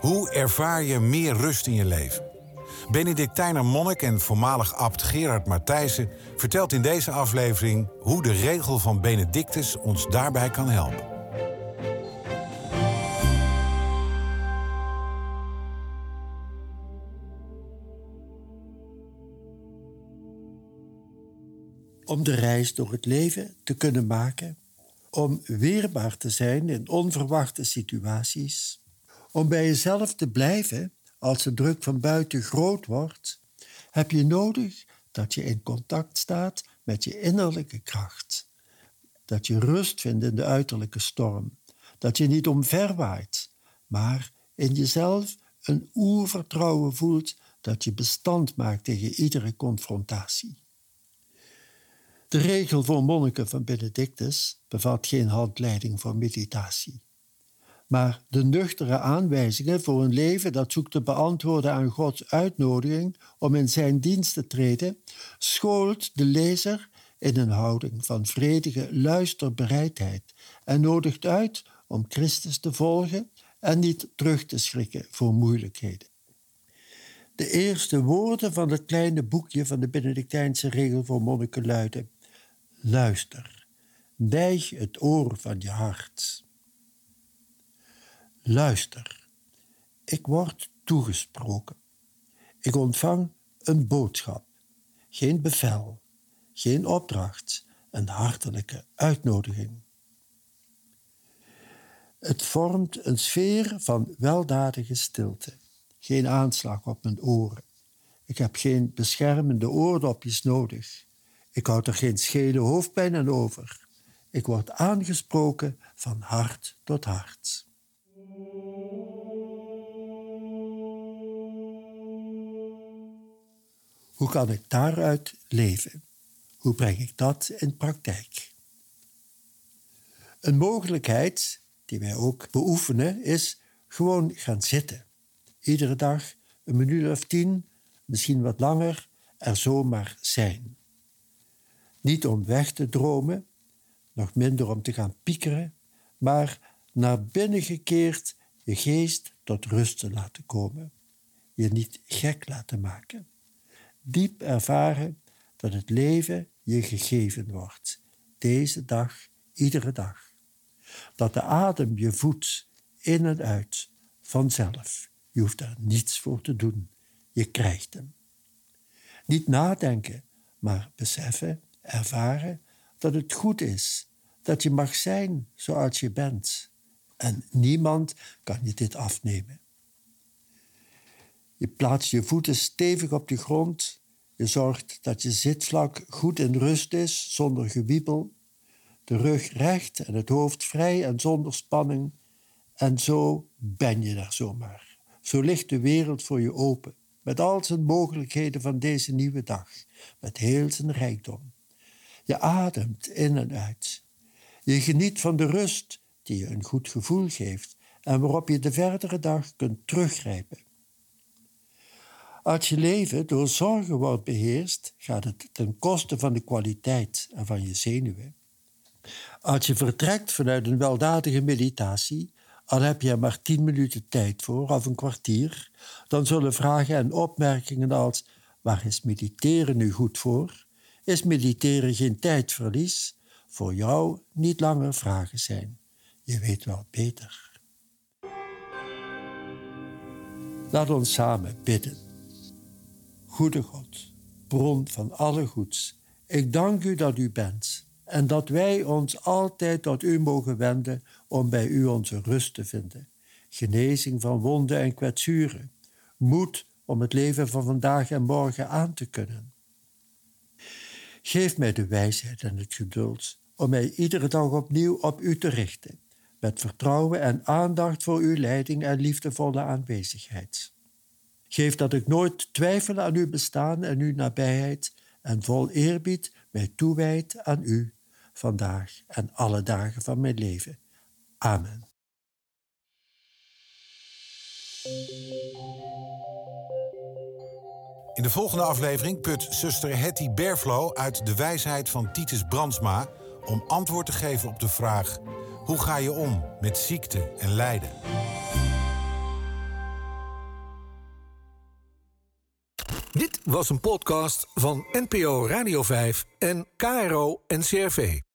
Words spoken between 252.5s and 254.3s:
te vinden. Genezing